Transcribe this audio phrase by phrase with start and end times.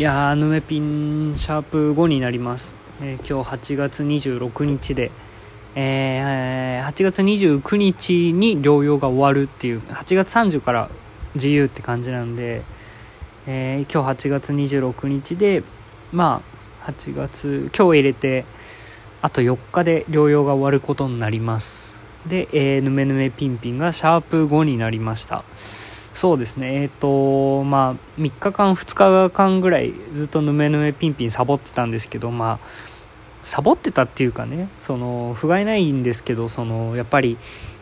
[0.00, 5.10] いやーヌメピンシャープ5になります、えー今日8月26日で、
[5.74, 10.88] えー8月29日に療養が終わるっていう8月30から
[11.34, 12.62] 自由って感じなんで、
[13.46, 15.62] えー今日8月26日で
[16.12, 16.40] ま
[16.82, 18.46] あ8月今日入れて
[19.20, 22.02] あと4日で療養が終わることになります。
[22.26, 25.44] で、ヌメヌメピンピンがシャープ5になりました。
[26.20, 26.82] そうですね。
[26.82, 32.66] えっ、とまあ3日間2日間ぐらいずっとヌメヌメピンピンサボってたんですけどまあ
[33.42, 37.38] サボってたっていうかねその不甲斐ないんですけどそのやっぱり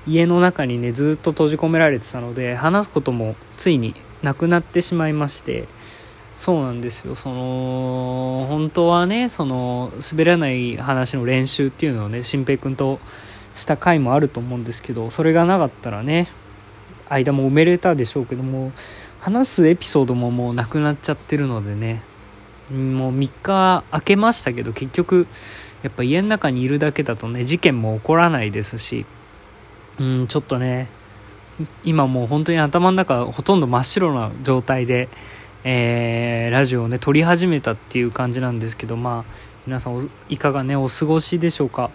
[0.07, 5.67] 家の中にねずっと閉じ込められてたので話すこともついになくなってしまいまして
[6.37, 7.17] そうなんですよ。
[7.17, 13.01] その本当はねその滑らない話の練習っていうのをね新平君と
[13.57, 16.29] した回もあると思うんですけどそれがなかったらね
[17.09, 18.73] 間も埋めれたでしょうけども
[19.21, 22.03] 話すエピソードももうなくなっちゃってるのでね。
[22.71, 25.27] もう3日空けましたけど結局
[25.83, 29.07] やっぱ家の中にいるだけだとね事件も起こらないですし
[29.99, 30.89] うんちょっとね
[31.83, 35.09] 今もう本当に頭の中ほとんど真っ白な状態で、
[35.65, 39.33] えーラジオをね撮り始めたっていう感じなんですけどまあ
[39.67, 41.91] 皆さんいかがねお過ごしでしょうか。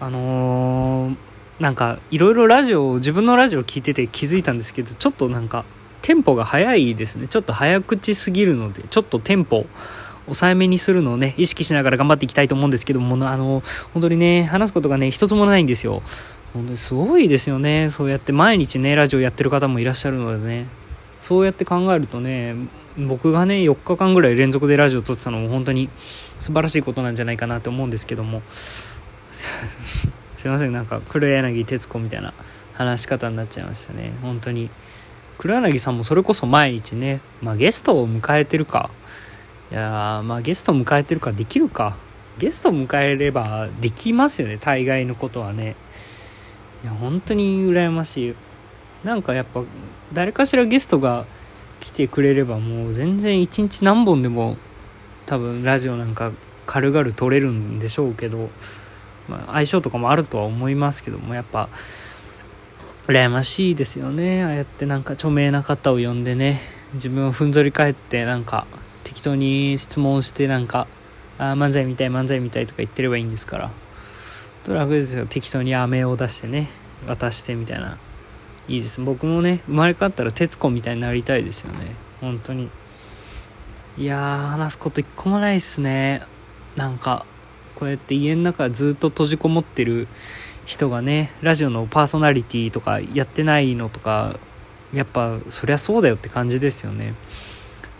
[0.00, 1.29] あのー
[1.60, 5.66] なんかいろいろラジオ自分のラジオ聞いてて気づいたんですけどちょっとなんか
[6.00, 7.28] テンポが速いですね。
[7.28, 9.66] ちょっと早口すぎるのでちょっとテンポ
[10.24, 16.02] 抑えめにするのをね意識しながら頑張っていきたいと思うんですけどもあの本当にね話すことがね一つもないんですよ。
[16.54, 17.90] 本当にすごいですよね。
[17.90, 20.66] そうやって毎日ねラジオやってる方もいらっしゃるのでね。
[21.20, 22.54] そうやって考えるとね
[22.96, 25.90] 僕がね4日間ぐらい連続でラジオ撮ってたのも本当に
[26.38, 28.40] 素晴らしいことなんじゃないかなと思うんですけども。
[30.40, 30.72] すいません。
[30.72, 32.32] なんか黒柳徹子みたいな
[32.72, 34.14] 話し方になっちゃいましたね。
[34.22, 34.70] 本当に。
[35.36, 38.88] 黒柳さんもそれこそ毎日ね、まあ、ゲストを迎えてるか。
[39.70, 41.94] いやーまあゲスト迎えてるかできるか。
[42.38, 44.56] ゲストを迎えればできますよね。
[44.56, 45.76] 大概のことはね。
[46.84, 48.34] いや本当に羨ましい。
[49.04, 49.62] なんかやっぱ
[50.14, 51.26] 誰かしらゲストが
[51.80, 54.56] 来てくれればもう全然一日何本でも
[55.26, 56.32] 多分ラジオなんか
[56.64, 58.48] 軽々撮れるんでしょうけど、
[59.28, 61.68] まあ、相性とかもあるとは思いますけどもやっぱ
[63.06, 64.44] 羨ましいですよね。
[64.44, 66.60] ああやってなんか著名な方を呼んでね
[66.94, 68.66] 自分をふんぞり返ってなんか
[69.04, 70.86] 適当に質問してなんか
[71.38, 73.70] 「あ漫才みたい漫才みたい」とか言ってればいいんですから。
[74.64, 75.26] と楽ですよ。
[75.26, 76.68] 適当に飴を出してね
[77.06, 77.98] 渡してみたいな。
[78.68, 81.96] いいです僕もね生まれ変わったら徹子みたいになりたいですよね。
[82.20, 82.68] 本当に。
[83.98, 86.22] いやー話すこと一個もないっすね。
[86.76, 87.26] なんか
[87.80, 90.06] こうやって家の中ずっと閉じこもってる
[90.66, 94.38] 人がねラジオのパーソナリティとかやってないのとか
[94.92, 97.14] やっぱそりゃそうだよって感じですよね。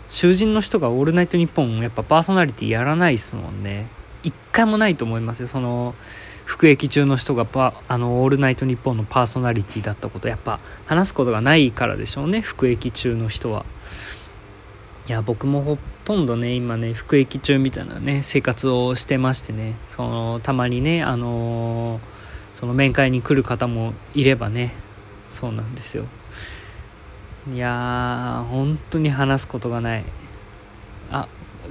[0.07, 3.87] 囚人の人が「オールナイトニッポン」やっぱパーソナリティやらないっすもんね。
[4.23, 5.47] 一回もないと思いますよ。
[5.47, 5.95] その
[6.45, 13.65] 服役中の人がパあの「オールナイトニッポン」のパーソナリティだったことやっぱ話すことがないからでしょうね服役中の人は。
[15.07, 22.21] いや僕もほとんどね今ね服役中みたいなね生活をしてましてねそのたまにねあのー
[22.53, 24.73] その面会に来る方もいればね
[25.29, 26.03] そうなんですよ。
[27.51, 30.03] いやー本当に話すことがない。
[31.11, 31.27] あ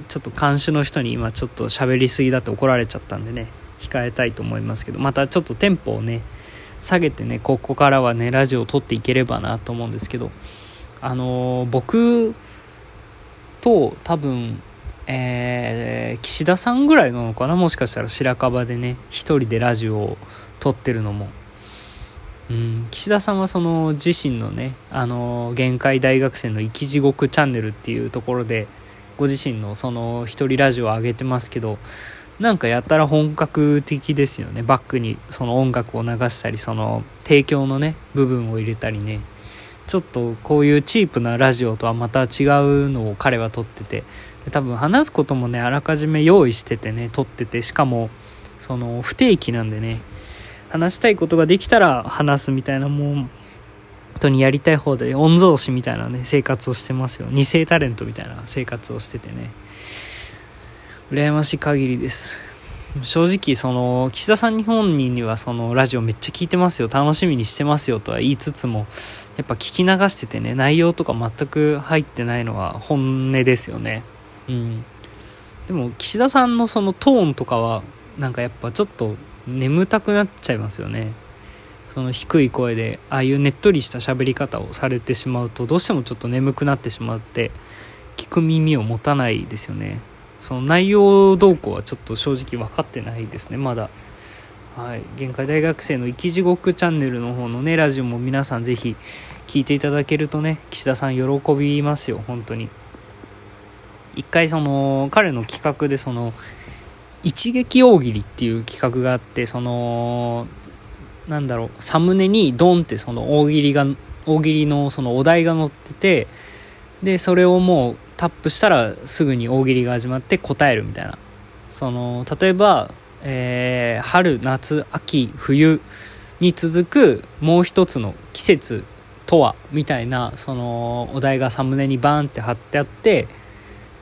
[0.07, 3.47] ちょっと監視の人に今ちょっと喋りすぎだって怒られちゃったんでね
[3.79, 6.21] 控えたいと思いますけどまたちょっとテンポをね
[6.81, 10.31] 下げてねここからはねラジオを撮っていければなと思うんですけど
[10.99, 12.33] あのー僕
[13.61, 14.61] と多分
[15.07, 17.55] えー岸田さんぐらいなのかな？
[17.55, 20.17] もしかしたら白樺でね一人でラジオを
[20.59, 21.29] 撮ってるのも。
[22.49, 28.67] うん岸田さんはその自身のねあの限界大学生の生き地獄チャンネルっていうところで
[29.15, 31.77] ご自身のその一人ラジオを上げてますけど
[32.39, 34.63] なんかやったら本格的ですよね。
[34.63, 39.21] バックにその音楽を流したりその提供のね部分を入れたりね。
[39.91, 42.27] ちょっとこういうチープなラジオとはまた違う
[42.87, 44.05] のを彼は撮ってて
[44.49, 48.09] 多分話すこともねあらかじめ用意しててね撮っててしかも
[48.57, 49.99] その不定期なんでね
[50.69, 53.29] 話したいことができたら話すみたいなもう本
[54.17, 57.27] 当にやりたい方で御曹司みたいなね生活をしてますよ。
[57.29, 59.51] 二世タレントみたいな生活をしててね。
[61.11, 62.50] 羨ましい限りです。
[63.03, 66.89] 正直その岸田さん日本人にはそのラジオめっちゃ聞いてますよ。
[66.91, 68.85] 楽しみにしてますよとは言いつつも
[69.37, 74.03] やっぱ聞き流しててね内容とか全く入ってないのは本音ですよね。
[74.49, 74.85] うん。
[75.67, 77.81] でも岸田さんのそのトーンとかは
[78.19, 79.15] なんかやっぱちょっと
[79.47, 81.13] 眠たくなっちゃいますよね。
[81.87, 87.51] その低い声でああいうねっとりした喋り方をされてしまうとどうしてもちょっと眠くなってしまって
[88.17, 89.99] 聞く耳を持たないですよね。
[90.41, 93.89] その内容動向はちょっと正直分かってないですねまだ。
[94.75, 95.01] はい。
[95.17, 98.95] 限界大学生の生き地獄チャンネルの方のねラジオも皆さんぜひ
[99.47, 102.69] 聞いていただけるとね岸田さん喜びますよ本当に。
[104.15, 106.33] 一回その彼の企画でその
[107.23, 110.47] 一撃大喜利っていう企画があってその
[111.27, 113.85] なんだろうサムネにドンってその大喜利が
[114.25, 116.27] 大喜利のそのお題が載ってて
[117.03, 121.17] でそれをもうタップしたらすぐに大喜利が始まって答えるみたいな。
[121.67, 125.81] その例えば、えー、春夏秋冬
[126.39, 128.83] に続くもう一つの季節
[129.25, 133.27] とはみたいなそのお題がサムネにバーンって貼ってあって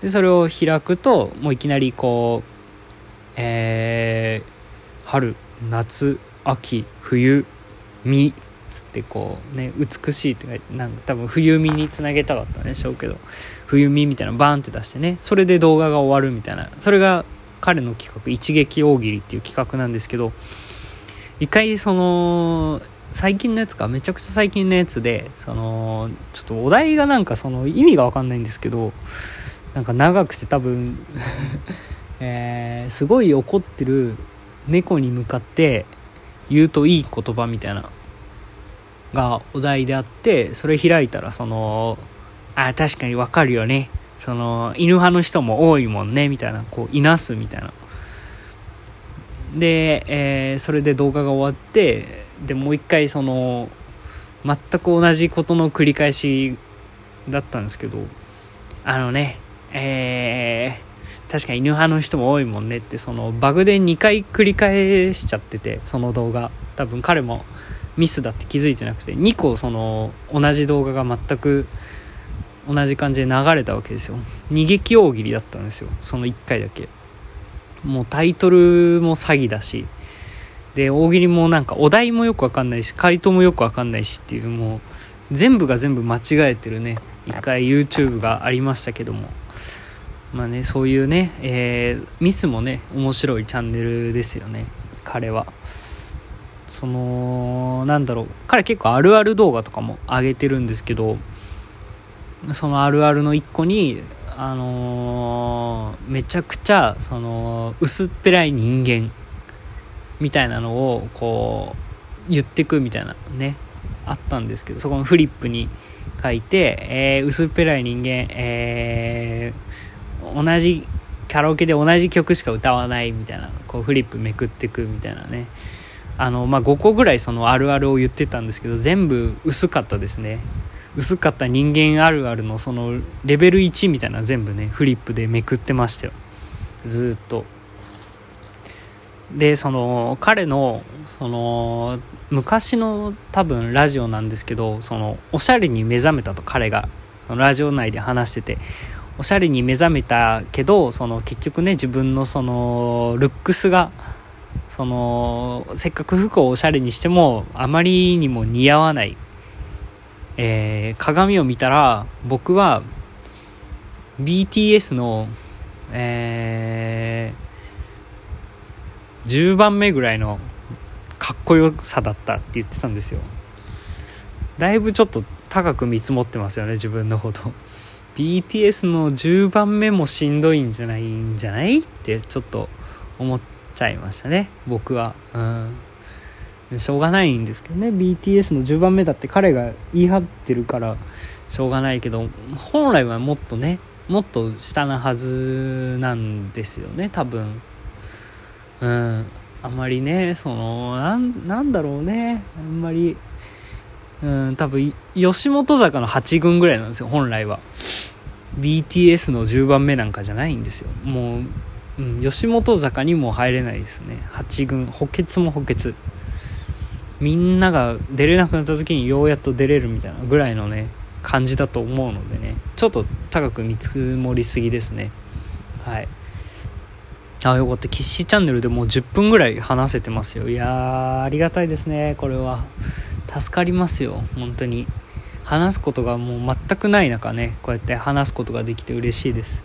[0.01, 2.49] でそれを開くともういきなりこう
[3.37, 5.37] えー、春
[5.69, 7.45] 夏秋冬
[8.03, 8.33] 実
[8.69, 13.17] つってこうね美しいって書いてなんか多分冬見につなげたかったんでしょうけど
[13.65, 15.17] 冬見みたいなバーンって出してね。
[15.19, 16.69] それで動画が終わるみたいな。
[16.79, 17.25] それが
[17.61, 20.31] 彼の企画一撃大喜利っていう企画なんですけど
[21.39, 22.81] 一回その
[23.11, 28.93] 最近のやつかめちゃくちゃ最近のやつでそのちょっとお題がなんかその意味が分かんないんですけど
[29.73, 31.05] なんか長くて多分
[32.21, 34.15] えー、すごい怒ってる
[34.67, 35.85] 猫に向かって
[36.49, 37.89] 言うといい言葉みたいな。
[39.13, 41.97] がお題であってそれ開いたらその
[42.55, 43.89] あ確かにわかるよね。
[44.17, 46.65] その犬派の人も多いもんねみたいな。
[46.69, 47.71] こういなすみたいな。
[49.55, 53.69] で、えー、それで動画が終わってでもう一回その
[54.45, 56.55] 全く同じことの繰り返し
[57.29, 57.97] だったんですけど
[58.83, 59.39] あのね
[59.71, 66.51] えー、確かに犬派の人も多いもんねってそのバグで2回繰り返しちゃっててその動画。
[66.79, 67.43] 多分彼も
[67.99, 71.67] ミスだって気づいてなくて2個その同じ動画が全く
[72.65, 74.17] 同じ感じで流れたわけですよ。
[74.51, 75.89] 逃げ気大喜利だったんですよ。
[76.01, 76.87] その1回だけ。
[77.83, 79.85] もうタイトルも詐欺だし。
[80.75, 84.79] で大喜利もなんかお題もよくわかんないし回答もよくわかんないしっていうもう
[85.31, 86.99] 全部が全部間違えてるね。
[87.25, 89.29] 一回 YouTube がありましたけども。
[90.33, 94.67] まあねそういうね、えー、ミスもね面白いチャンネルですよね。
[95.03, 95.47] 彼は。
[96.79, 101.17] そのなんだろう彼結構あるある動画とかも上げてるんですけど
[102.53, 104.01] そのあるあるの一個に
[104.37, 109.11] あのー、めちゃくちゃその薄っぺらい人間
[110.21, 111.75] みたいなのをこ
[112.29, 113.57] う言ってくみたいなね
[114.05, 115.67] あったんですけどそこのフリップに
[116.23, 120.87] 書いて、えー、薄っぺらい人間、えー、同じ
[121.27, 125.45] カラオケで同じ曲しか歌わないみたいなこうフリップめくってくみたいなね。
[126.19, 130.39] あの、まあ、5個ぐらいそのあるあるを言ってたんですけど全部薄かったですね。
[130.97, 136.13] 薄かった人間あるあるのそのレベル1みたいな全部ねフリップでめくってましたよ。
[136.83, 137.45] ずっと。
[139.33, 140.83] でその彼の
[141.19, 141.99] その
[142.29, 146.89] 昔の多分ラジオなんですけどそのおしゃれに目覚めたと彼が。
[147.27, 148.57] そのラジオ内で話してて。
[149.17, 153.91] おしゃれに目覚めたけどその結局ね自分のそのルックスが
[154.67, 159.17] そのせっかく服をおしゃれにしてもあまりにも似合わない、
[160.37, 162.83] えー、鏡を見たら僕は
[164.21, 165.27] BTS の、
[165.91, 170.39] えー、10番目ぐらいの
[171.17, 173.21] かっこよさだったって言ってたんですよ。
[174.57, 177.51] だいぶちょっと高く見積もってますよね自分のこと。
[178.15, 182.67] BTS の10番目もしんどいんじゃないんじゃないってちょっと
[183.17, 184.49] 思ってちゃいましたね。
[184.67, 185.15] 僕は。
[185.33, 186.79] うん。
[186.79, 187.87] しょうがないんですけどね。
[187.87, 190.97] BTS の10番目だって彼が言い張ってるから
[191.47, 197.09] しょうがないけど本来はもっとねもっと下なはずなんですよね。
[197.09, 197.61] 多分。
[198.81, 199.25] うん。
[199.63, 202.43] あまりねそのなんなんだろうね。
[202.57, 203.15] あんまり
[204.21, 207.07] うん多分吉本坂の8軍ぐらいなんですよ。
[207.07, 207.59] 本来は。
[208.59, 210.89] BTS の10番目なんかじゃないんですよ。
[211.05, 211.43] もう
[211.99, 214.23] うん、吉本坂にも入れないですね。
[214.31, 214.85] 8軍。
[214.85, 215.93] 補欠も補欠。
[217.19, 220.87] みんなが出れなくなった時にようやっと出れるみたいなぐらいのね
[221.21, 222.55] 感じだと思うのでね。
[222.77, 225.11] ちょっと高く見積もりすぎですね。
[225.83, 226.07] はい。
[227.43, 227.89] あよかった。
[227.89, 230.47] キッシーチャンネルでもう10分ぐらい話せてますよ。
[230.47, 232.15] いやーありがたいですね。
[232.17, 232.63] これは。
[233.27, 234.23] 助かりますよ。
[234.35, 234.87] 本当に。
[235.43, 239.63] 話すことがもう全くない中ねこうやって話すことができて嬉しいです。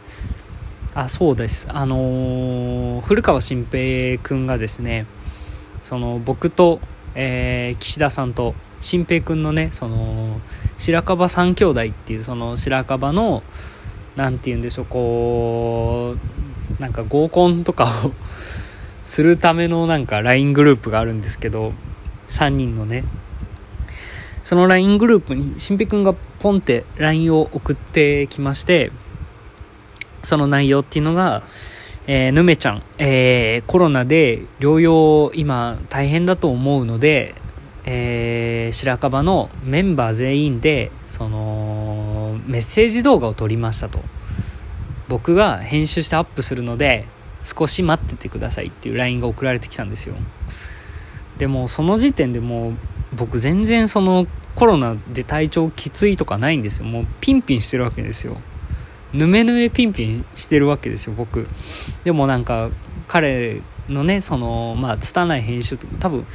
[0.95, 1.67] あそうです。
[1.71, 5.07] あのー、古川新平君がですね
[5.83, 6.79] その僕と、
[7.17, 10.41] えー、岸田さんと新平君のねその
[10.79, 13.43] 白樺三兄弟っていうその白樺の
[14.15, 16.15] 何て言うんでしょうこ
[16.79, 18.13] うなんか合コンとかを
[19.03, 21.73] するためのなんか LINE グループがあるんですけど
[22.29, 23.05] 3人のね。
[24.45, 28.93] その LINE グループにしんぺくんがポンって LINE を送ってきまして
[30.25, 31.43] その内容っていうのが
[32.07, 37.35] えー、ぬめちゃん、えー、コロナで療養今大変だと思うので、
[37.87, 44.01] えー、白樺のメンバー全員でそのメッセージ動画を撮りましたと。
[45.09, 47.07] 僕が編集してアップするので
[47.43, 50.17] 少し待っててくださいっていう LINE が送られてきたんですよ。
[51.39, 52.75] でもその時点でもう
[53.15, 56.85] 僕全然そのコロナで体調きついとかないんですよ。
[56.85, 58.41] もうピンピンしてるわけですよ。
[59.15, 61.47] ぬめぬめピンピンしてるわけですよ僕。
[62.03, 62.71] でもなんか
[63.07, 66.27] 彼のねそのまあ拙い編集多分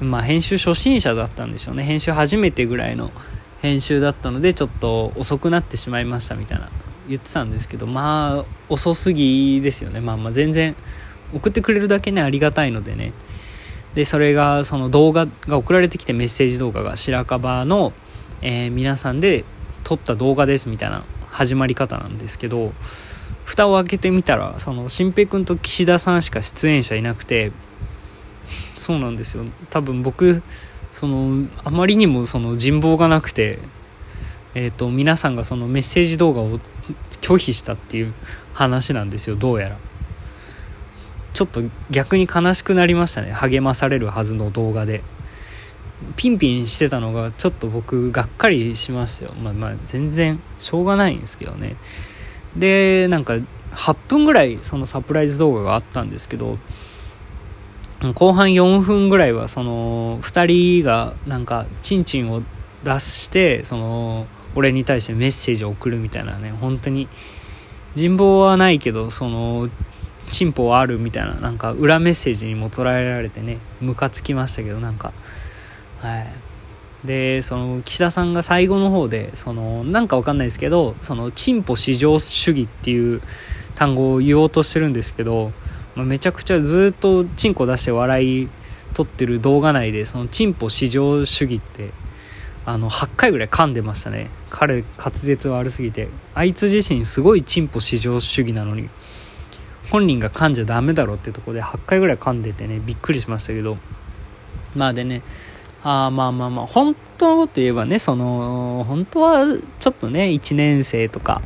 [0.00, 1.82] まあ編集初心者だったんでしょうね。
[1.82, 3.10] 編集初めてぐらいの
[3.60, 6.70] 編集だったのでちょっと遅くなってしまいましたみたいな
[7.08, 10.00] 言ってたんですけどまあ遅すぎですよね。
[10.00, 10.76] まあまあ全然
[11.32, 13.12] 送ってくれるだけねありがたいのでね。
[13.94, 17.92] でそれがその動画が送られてきてメッセージ動画が白樺の、
[18.42, 19.44] えー、皆さんで
[19.84, 21.04] 撮った動画ですみたいな。
[21.34, 22.72] 始まり方なんですけど
[23.44, 27.52] 蓋を開けてみたらその新平君と岸田さんしか出演者いなくて
[28.76, 29.44] そうなんですよ。
[29.70, 30.42] 多分僕
[30.90, 33.58] そのあまりにもその人望がなくて
[34.54, 36.60] えーと、皆さんがそのメッセージ動画を
[37.20, 38.14] 拒否したっていう
[38.52, 39.78] 話なんですよどうやら。
[41.32, 43.32] ちょっと逆に悲しくなりましたね。
[43.32, 45.02] 励まされるはずの動画で。
[46.16, 49.32] ピンピンしてたのがちょっと僕がっかりしましたよ。
[49.34, 51.76] まあまあ全然しょうがないんですけどね。
[52.56, 53.34] でなんか
[53.72, 56.58] 8分ぐらいそのサプライズ動画があったんですけど
[58.14, 62.42] 後半4分ぐらいはその2人がなんかチンチンを
[62.84, 67.08] 出してその俺に対してメッセージを送るみたいなね本当に
[67.94, 69.68] 人望はないけどその
[70.30, 75.12] 進歩はあるみたいななんか裏メッセージにも捉えられてねムカつきましたけどなんか。
[76.04, 77.06] はい。
[77.06, 83.20] でその岸田さんが最後の方でそのなんかわかんないですけどその進歩至上主義っていう
[83.74, 85.52] 単語を言おうとしてるんですけど、
[85.96, 88.48] まあ、めちゃくちゃずっとチンコ出して笑い
[88.94, 91.90] 取ってる動画内でその進歩至上主義って
[92.64, 94.30] あの8回ぐらい噛んでましたね。
[94.48, 96.08] 彼滑舌悪すぎて。
[96.34, 98.88] あいつ自身すごい進歩至上主義なのに
[99.90, 103.76] 本人が噛んじゃダメだろっていうとこで8回ぐらい噛んでてねびっくりしましたけど。
[104.74, 105.22] まあでね
[105.84, 109.44] あまあまあまあ本当のこと言えばねその本当は
[109.78, 111.42] ちょっとね1年生とか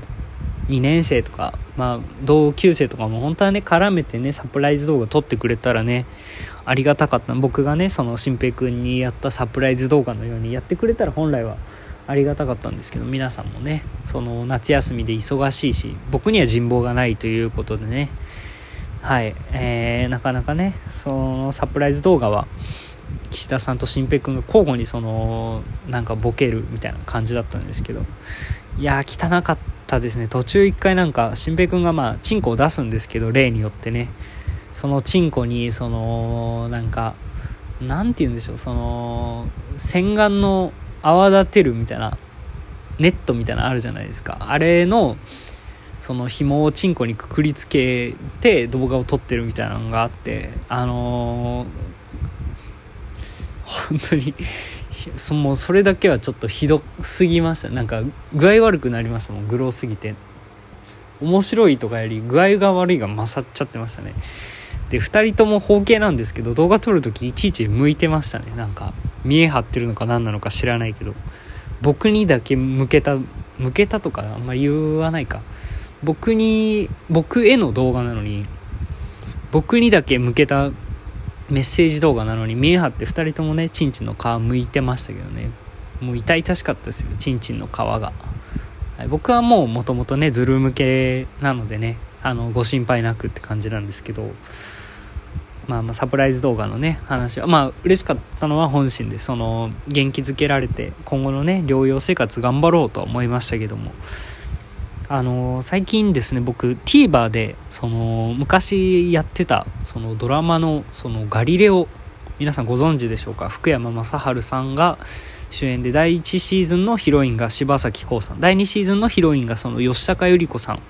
[0.68, 6.06] 2年生とか、まあ、同級生とかも本当はね絡めてねサプライズ動画撮ってくれたらね
[6.64, 7.34] ありがたかった。
[7.34, 11.56] 僕がねその新平君にやったサプライズ動画のようにやってくれたら本来は
[12.06, 18.10] ありがたかったんですけど皆さんもねその夏休みで忙しいし僕には人望がないということでね。
[19.00, 22.46] はい、えー、なかなかねそのサプライズ動画は
[23.30, 28.02] 岸田さんと新平君が交互にそのなんかボケるみたいな感じだったんですけど。
[28.78, 29.58] いや汚かっ
[29.88, 30.28] たですね。
[30.28, 34.08] 途中一回なんか新平君がまあチンコを出すんですけど例によってね。
[34.72, 37.16] そのチンコにそのなんか
[37.80, 38.58] なんて言うんでしょう。
[38.58, 42.16] その洗顔の泡立てるみたいな
[43.00, 44.38] ネットみたいなのあるじゃないですか。
[44.48, 45.16] あれの
[45.98, 51.66] その紐をチンコにくくりつけて動画を撮ってるみたいなのがあってあのー、
[53.90, 54.34] 本当に。
[55.16, 57.68] そもうそれだけはちょっとひどすぎました。
[57.68, 58.02] なんか
[58.34, 59.48] 具合悪くなりましたもん。
[59.48, 60.14] グローすぎて。
[61.20, 64.14] 面白いとかより具合が悪いが勝っちゃってましたね。
[64.90, 68.54] で2人とも包茎なんですけど動画撮るときいちいち向いてましたね。
[68.56, 68.94] なんか
[69.24, 71.14] 見え張ってるのか何なのか知らないけど。
[71.80, 73.16] 僕にだけ向けた
[73.58, 75.42] 向けたとかあんまり言わないか。
[76.02, 78.44] 僕に僕への動画なのに
[79.50, 80.70] 僕にだけ向けた
[81.50, 85.50] メッセージ動画なのに見え張って2人ともねちんちんの皮向いてましたけどね。
[86.00, 88.12] もう痛々しかったですよちんちんの皮が、は
[89.04, 94.30] い、僕はもうもともとねズル向けなのでねあのご心配なくって感じなんですけど。
[95.66, 103.92] まあ、まあサプライズ動画のね話はまあ嬉しかったのは本心でその元気づけられて今後のね療養生活頑張ろうとは思いましたけども。
[105.10, 111.88] あの最近ですね僕 TVer でその昔やってたそのドラマのそのガリレオ
[112.38, 113.48] 皆さんご存知でしょうか？
[113.48, 114.98] 福山雅治さんが
[115.50, 118.40] 主演で第1シーズンのヒロインが柴咲コウさん。
[118.40, 120.76] 第2シーズンのヒロインがその吉高由里子さん。
[120.76, 120.80] っ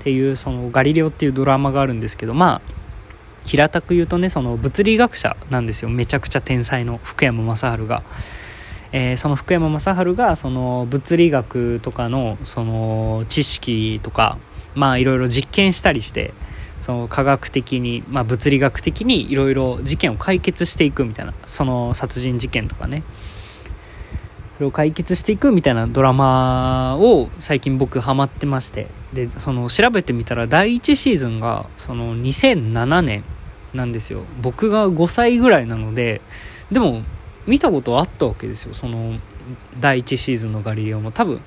[0.00, 2.60] ていうそのガリレオっていうドラマがあるんですけどまあ
[3.44, 5.90] 平たく言うとねその物理学者なんですよ。
[5.90, 8.02] めちゃくちゃ天才の福山雅治が。
[8.96, 14.38] えー、その福山雅治がその物理学とかのその知識とか
[14.76, 16.32] まあいろいろ実験したりして
[16.78, 23.02] その科学的に、まあ、物理学的にいろいろ事件を解決していくみたいなその殺人事件とかね。
[24.56, 28.86] それを解決していくみたいなドラマを最近僕ハマってまして。
[29.12, 33.24] でその調べてみたら第1シーズンがその2007年
[33.72, 34.22] なんですよ。
[34.40, 36.20] 僕が5歳ぐらいなので
[36.70, 37.02] でも
[37.46, 38.74] 見たことあったわけですよ。
[38.74, 39.18] その
[39.80, 41.10] 第1シーズンのガリレオも。
[41.10, 41.40] 多分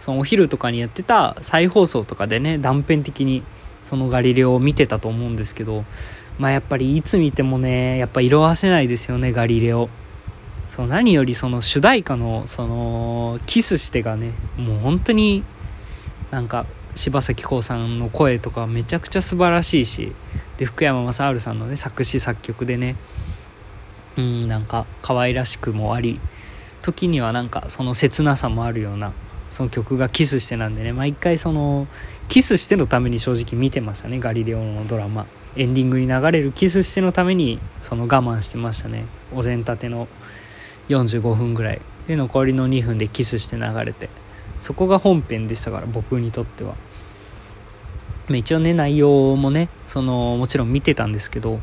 [0.00, 3.42] そのお昼とかにやってた再放送とかでね断片的に
[3.84, 5.84] そのガリレオを見てたと思うんですけど
[6.38, 9.88] まあやっぱりいつ見てもねやっぱ色あせないですよねガリレオ。
[10.70, 15.44] そう何よりその主題歌のそのキスしてがねもう本当に
[16.30, 20.12] なんか柴咲コウさんの声とかめちゃくちゃ素晴らしいし
[20.56, 22.96] で福山雅治さんのね作詞作曲でね
[24.16, 26.20] うんなんか可愛らしくもあり
[26.82, 29.12] 時にはなんかその切なさもあるような
[29.50, 31.86] その曲がキスしてなんでね毎回その
[32.28, 35.26] キスしてのために正直見てましたねガリレオのドラマ。
[35.54, 39.04] エンディングに流れるキスしてのためにその我慢してましたね。
[39.34, 40.08] お膳立ての
[40.88, 41.82] 45分ぐらい。
[42.06, 44.08] で残りの2分でキスして流れて。
[44.60, 46.74] そこが本編でしたから僕にとっては。
[48.30, 51.60] 一応ね内容もねそのもちろん見てたんですけど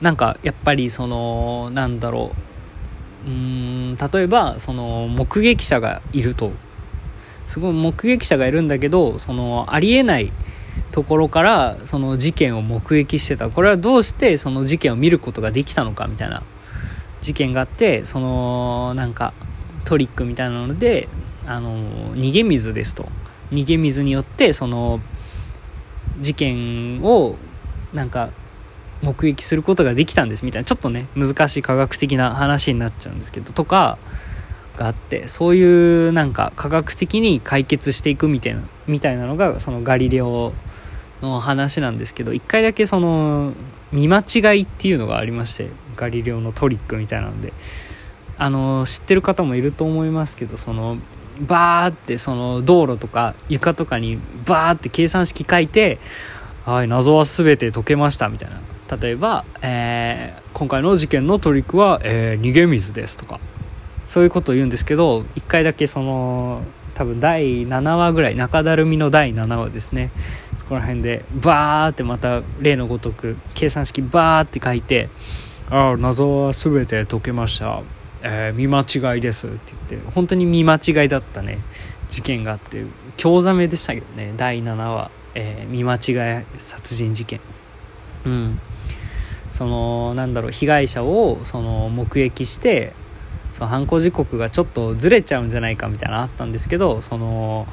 [0.00, 3.28] なんかやっぱりそのなんだろう。
[3.28, 6.52] うん例えばその目撃者がいると。
[7.46, 10.32] すごい目撃者がいるんだけどそのありえない
[10.92, 13.50] ところからその事件を目撃してた。
[13.50, 16.42] これはどうしてその事件を見ることができたのかみたいな。
[17.20, 19.32] 事件があってそのなんか
[19.84, 21.08] トリックみたいなので
[21.46, 23.08] あの逃げ水ですと。
[23.50, 25.00] 逃げ水によってその
[26.20, 27.36] 事件を
[27.92, 28.30] なんか
[29.02, 33.98] 目撃することができたんですみたいなちょっとね難しい科学的な話になっちゃうんですけどとか
[34.76, 40.52] があってそういうなんか科学的に解決していくみたいなみたいなのがそのガリレオ
[41.22, 43.52] の話なんですけど一回だけその
[43.92, 47.52] 見間違いっていうのがありましてガリレオのトリックみたいなので。
[48.38, 50.98] あの知ってる方もいると思いますけどその
[51.40, 55.98] バーってその道路とか床とかにバーって計算式書いて
[56.64, 58.60] はい謎は全て解けましたみたいな。
[58.96, 63.40] 例えば、えー、今回の事件のトリックは、えー、逃げ水ですとか
[64.06, 66.62] そういうことを言うんですけど1回だけその
[66.94, 70.10] 多分第7話ぐらい中だるみの第7話ですね。
[70.56, 75.08] そこら辺でバーってまた例のごとく計算式バーって書いて
[75.70, 77.82] 「ああ謎は全て解けました」
[78.22, 81.58] えー、見間違いです」って言って本当に見間違いだったね。
[82.08, 82.84] 事件があって
[83.16, 84.32] 興ざめでしたけどね。
[84.36, 87.40] 第7話、えー、見間違い殺人事件。
[88.24, 88.60] うん。
[89.52, 92.92] そのなんだろう被害者をその目撃して
[93.50, 97.66] その犯行時刻がちょっとずれちゃうんじゃないかみたいなのあったんですけどその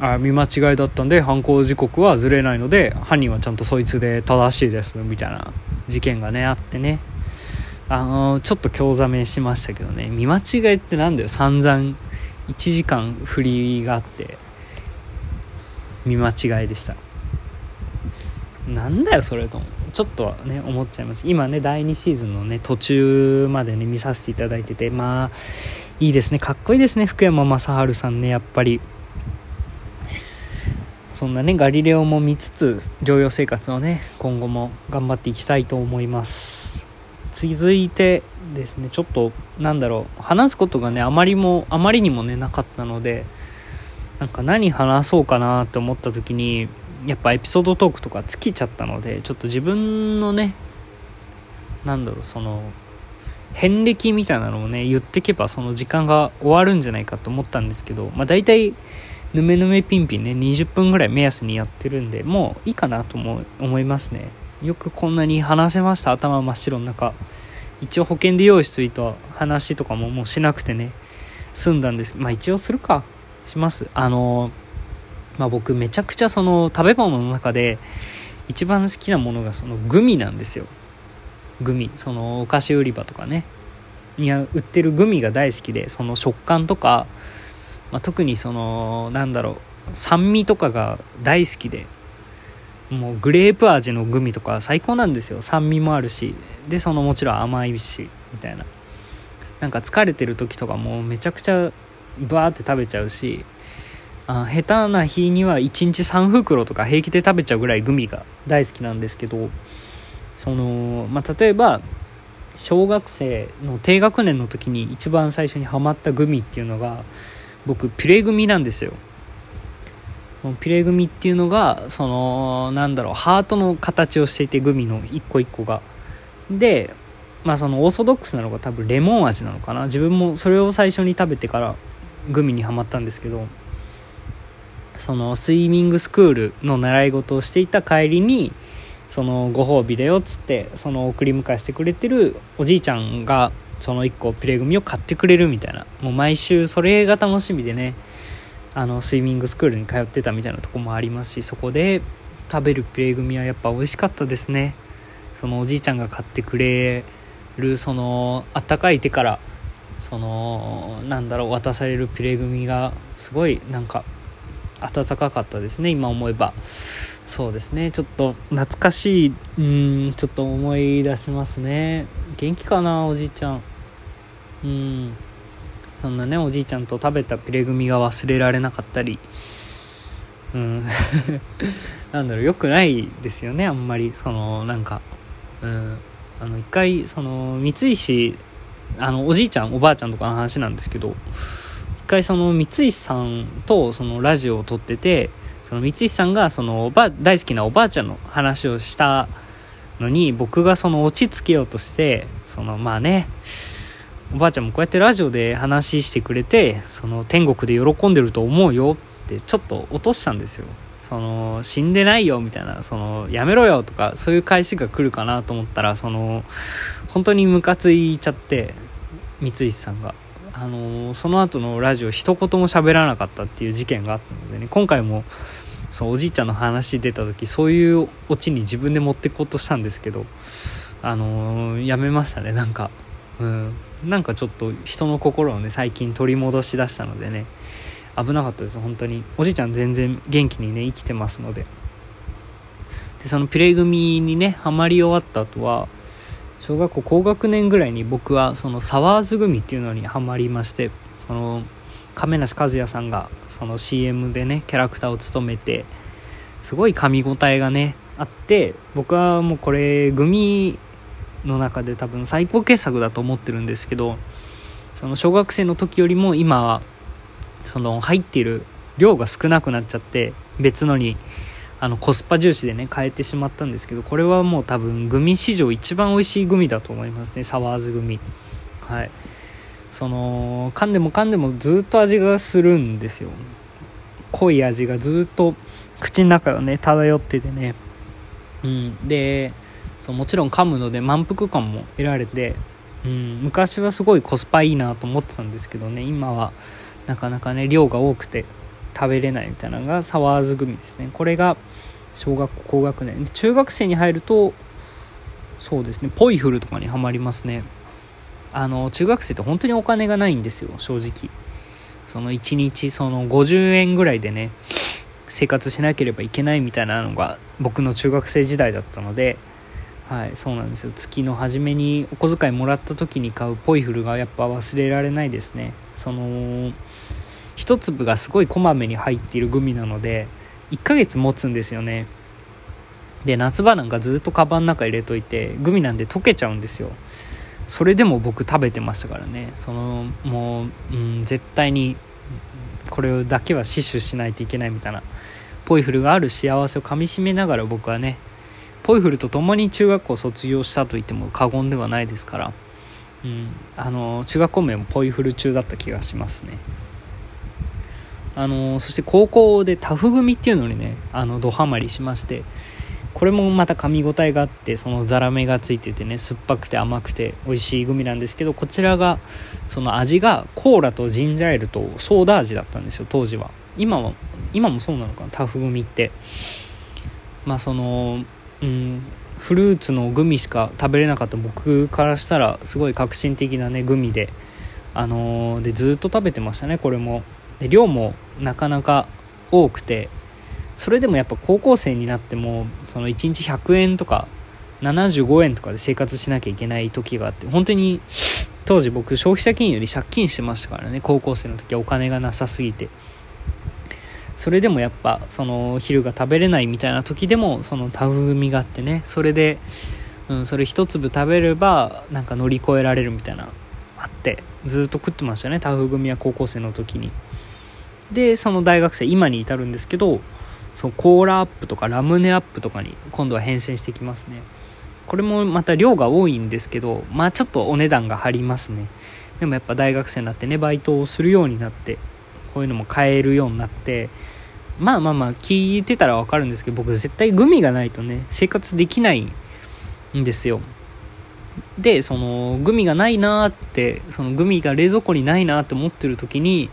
[0.00, 5.52] あ見間違いだったんで犯行時刻はずれないので犯人はちゃんとそいつで正しいですみたいな
[5.88, 6.98] 事件がねあってね。
[7.88, 10.08] あのちょっと興ざめしましたけどね。
[10.08, 11.28] 見間違いってなんだよ。
[11.28, 11.94] 散々
[12.48, 14.38] 1時間振りがあって。
[16.06, 16.96] 見間違いでした。
[18.66, 19.60] なんだよそれと
[19.92, 21.28] ちょっとね思っちゃいます。
[21.28, 25.30] 今ね第2シーズンのね途中までね見させていただいててまあ
[26.00, 26.38] いいですね。
[26.38, 28.80] かっこいいですね福山雅治さんねやっぱり。
[31.12, 36.86] そんなねガリレオも見つつ療養生活をね今後も頑張っていきたいと思います。
[37.32, 38.22] 続いて
[38.54, 43.24] ですねちょっとなんだろう話すことがねあまりもあまりにもねなかったので
[44.18, 46.68] なんか何話そうかなって思った時に
[47.06, 50.54] やっぱエピソードトークとか尽きちゃったのでちょっと自分のね
[51.84, 52.62] なんだろうその
[53.54, 58.74] 遍歴みたいなのをね言ってけばその時間が終わるんじゃないかと思ったんですけどまあ大体
[59.34, 64.28] ぬめぬめピンピンね20分ぐらい目安にやってるんでもういいかなと思思いますね。
[64.62, 67.14] よくこんなに話せました頭真っ白の中。
[67.80, 70.92] 一応保険で用意しといた話とかももうしなくてね
[71.52, 72.14] 済んだんです。
[72.16, 73.02] まあ一応するか。
[73.44, 73.88] します。
[73.94, 74.61] あのー
[75.38, 77.78] まあ、僕めちゃくちゃその食べ物の中で
[78.48, 80.66] 一番好きなものがそのグミなんですよ。
[81.60, 81.90] グミ。
[81.96, 83.44] そのお菓子売り場とかね。
[84.18, 87.06] に売ってるグミが大好きでその食感とか、
[87.90, 89.56] まあ、特にそのなんだろう
[89.94, 91.86] 酸味とかが大好きで
[92.90, 95.40] もうグレープ味のグミとか最高なんですよ。
[95.40, 96.34] 酸味もあるし。
[96.68, 98.66] でそのもちろん甘いしみたいな。
[99.60, 101.72] なんか疲れてる時とかもうめちゃくちゃ
[102.18, 103.44] バーって食べちゃうし
[104.26, 109.50] あ下手な日には1日3袋とか平気で食べちゃうぐらいグミが大好きなんですけど
[110.36, 111.80] その、まあ、例えば
[112.54, 117.02] 小学生の低学年の時に一番最初にハマったグミっていうのが
[117.66, 118.92] 僕ピュレグミなんですよ。
[120.42, 125.80] そのピュレグミっていうのがそのなんだろうハートの形をしていてグミの一個一個が。
[126.50, 126.92] で
[127.44, 129.84] まあそのオーソドックスなのが多分レモン味なのかな。
[129.84, 131.76] 自分もそれを最初に食べてから
[132.30, 133.46] グミにはまったんですけど
[134.96, 138.52] そのスイミングスクールの習い事をしていた帰りに
[139.08, 145.86] そのご褒美だよっつってその送り迎えしてくれてるおじいちゃんがその1個ピレグミを買ってくれるみたいな。
[146.00, 147.94] もう毎週それが楽しみでね。
[148.74, 152.00] あのスイミングスクールに通ってたみたいなとこもありますしそこで
[152.50, 154.74] 食べるピレグミはやっぱ美味しかったですね。
[155.34, 157.04] そのおじいちゃんが買ってくれ
[157.58, 159.38] るそのあったかい手から
[159.98, 164.04] そのなんだろう渡されるピレグミがすごいなんか
[164.82, 166.52] 温かかったですね今思えば。
[166.62, 172.06] そうですねちょっと懐かしいうんちょっと思い出しますね。
[172.36, 173.62] 元気かなおじいちゃん。
[174.64, 175.12] うん。
[175.96, 179.18] そんなねおじいちゃんと食べたピレグミが忘れられなかったり。
[180.54, 180.84] うん。
[182.12, 184.12] なんだろう良くないですよねあんまり。
[184.14, 185.00] そのなんか
[185.62, 185.98] うん。
[186.40, 188.36] あの一回その三石
[188.98, 191.14] あのおじいちゃんおばあちゃんとかの話なんですけど。
[192.12, 195.30] 回その三石さんとそのラジオを撮ってて
[195.64, 199.28] その三石さんがそのおば大好きなおばあちゃんの話をした
[199.98, 203.28] のに僕がその落ち着けようとしてそのまあね
[204.34, 210.66] おばあちゃんもこうやってラジオで話してくれてその天国で喜んでると思うよってちょっと落としたんですよ。
[211.00, 216.44] その死んでないよみたいなそのやめろよとかそういう返しが来るかなと思ったらその
[217.08, 218.74] 本当にムカついちゃって
[219.40, 220.14] 三石さんが。
[220.62, 225.24] あのその後のラジオ一言も喋らなかったっていう事件があったのでね今回も
[225.90, 230.24] そうおじいちゃんの話出た時そういうオチに自分で持ってこうとしたんですけど
[231.02, 232.90] あのやめましたねなんか。
[233.40, 233.74] うん。
[234.04, 237.44] なんかちょっと人の心をね最近取り戻しだしたのでね
[238.16, 239.24] 危なかったです本当に。
[239.36, 241.66] おじいちゃん全然元気にね生きてますので。
[243.20, 245.88] でそのピュレ組にねハマり終わった後は
[246.62, 250.92] 小学校高学年ぐらいに僕はそのサワーズ組っていうのにハマりまして
[251.26, 251.62] その
[252.14, 255.84] 亀梨和也さんがその CM でねキャラクターを務めて
[256.62, 260.78] すごい噛み応えがねあって僕はもうこれグミ
[261.44, 264.16] の中で多分最高傑作だと思ってるんですけど
[264.94, 266.80] その小学生の時よりも今は
[267.64, 268.62] その入っている
[268.98, 271.16] 量が少なくなっちゃって別のに
[271.82, 278.20] あのコスパ重視でね変えてしまったんですけどこれはもう多分グミ史上一番美味しいグミだと思いますねサワーズグミ。
[278.82, 279.10] はい。
[279.90, 283.30] その噛んでも噛んでもずっと味がするんですよ。
[284.30, 285.56] 濃い味がずっと
[285.98, 287.74] 口の中をね漂っててね。
[288.62, 289.08] うん。
[289.08, 289.52] で
[290.00, 292.54] そうもちろん噛むので満腹感も得られて、
[293.04, 296.52] うん、昔はすごいコスパいいなと思ってたんですけどね今は
[297.06, 298.44] なかなかね量が多くて
[298.94, 301.10] 食べれないみたいなのがサワーズグミですね。
[301.12, 301.56] これが
[302.14, 303.26] 小学校高学年。
[303.32, 304.52] 中学生に入ると
[305.60, 306.10] そうですね。
[306.14, 307.62] ポイフルとかにはまりますね。
[308.52, 311.30] あの中学生って本当にお金がないんですよ正直。
[312.06, 314.50] その1日その50円ぐらいでね
[315.28, 319.38] 生活しなければいけないみたいなのが僕の中学生時代だったので
[320.08, 320.92] はいそうなんですよ。
[320.94, 325.72] 月の初めにお小遣いもらった時に買うポイフルがやっぱ忘れられないですね。
[325.96, 326.72] その
[327.56, 330.26] 一粒がすごいこまめに入っているグミなので
[330.72, 332.06] 1ヶ月持つんですよね。
[333.24, 336.90] で夏場なんかずっとカバンの中入れといてグミなんで溶けちゃうんですよ。
[337.68, 339.52] それでも僕食べてましたからね。
[339.54, 341.96] そのもう、うん、絶対に
[342.90, 345.02] これだけは死守しないといけないみたいな
[345.64, 348.18] ポイフルがある幸せをかみしめながら僕はね
[348.82, 352.52] ポイフルと共に中学校を卒業したと言っても過言ではないですから、
[353.24, 356.58] うん、あの中学校名もポイフル中だった気がしますね。
[358.34, 362.44] あのそして高校でタフ組っていうのにねあのドハマりしまして
[363.14, 369.18] これもまた噛み応えがあってそのザラメがついててね酸っぱくて甘くて美味しいグミなんですけどこちらが
[369.68, 373.50] その味がコーラとジンジャーエールとソーダ味だったんですよ当時は。
[373.76, 374.12] 今は
[374.52, 376.10] 今もそうなのかなタフ組って。
[377.44, 378.24] まあその
[378.62, 379.02] うん
[379.38, 384.32] フルーツのグミしか食べれなかった僕からしたらすごい革新的なねグミで
[384.94, 387.22] あのー、でずっと食べてましたねこれも。
[387.58, 389.06] で量もなかなか
[389.50, 390.08] 多くて
[390.76, 394.26] それでもやっぱ高校生になってもその1日100円とか
[394.82, 398.00] 75円とかで生活しなきゃいけない時があって本当に
[398.64, 402.88] 当時僕消費者金融より借金してましたからね高校生の時はお金がなさすぎて。
[404.42, 409.58] それでもやっぱその昼が食べれないみたいな時でもそのタフ組があってねそれで、
[410.28, 413.50] うん、それ一粒食べればなんか乗り越えられるみたいな
[413.96, 417.12] あってずっと食ってましたねタフ組は高校生の時に。
[418.12, 420.20] でその大学生今に至るんですけど
[420.74, 424.42] そのコーラアップとかラムネアップとかに今度は変遷してきますね。
[425.06, 428.86] これもまた量が多いんですけどまあちょっとお値段が張りますね。
[429.40, 431.98] でもやっぱ大学生になってねバイトをするようになって
[432.54, 434.08] こういうのも買えるようになって
[434.78, 439.26] まあまあまあ聞いてたら分かるんですけど僕絶対グミがないとね生活できない
[440.16, 440.60] んですよ。
[441.78, 446.70] でそのグミがないなーってそのグミが冷蔵庫にないなって思ってる時に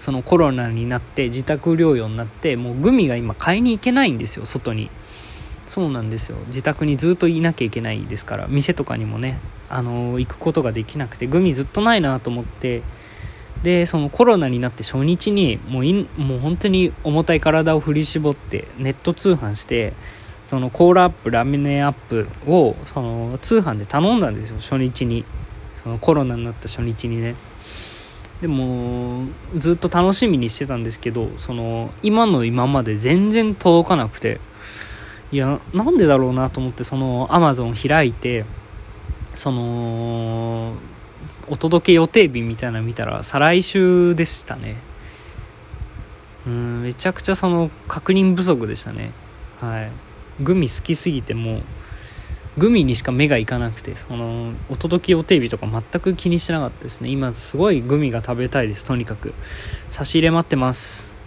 [0.00, 4.90] そのコロナになって自宅療養になってもうグミが今買いに行けないんですよ外に。
[5.66, 6.38] そうなんですよ。
[6.48, 12.82] 自宅にずっといなきゃいけないですから店とかにもねあの行くことができなくてグミずっとないなと思って
[13.62, 19.92] でそのコロナになって初日にもういもう本当に重たい体を振り絞ってネット通販して
[20.48, 25.24] そのコーラアップラミネアップをその通販で頼んだんですよ初日に。
[25.82, 27.34] そのコロナになった初日にね。
[28.40, 29.26] でも
[29.56, 34.40] ずっと楽しみにしてたんですけどその今の今まで全然届かなくて
[35.30, 38.44] いやなんでだろうなと思ってそのアマゾン開いて
[39.34, 40.74] その
[41.48, 44.76] お届け予定日みたいなの見たら再来週でしたね。
[46.46, 49.12] うんめちゃくちゃその確認不足でしたね。
[49.60, 49.90] はい。
[50.42, 51.60] グミ好きすぎても
[52.58, 57.08] グミにしか目がいかなくてそのお届け予定日とか全く気にしてなかったですね。
[57.08, 59.34] 今すごいグミが食べたいですとにかく。
[59.90, 61.19] 差し入れ待ってます。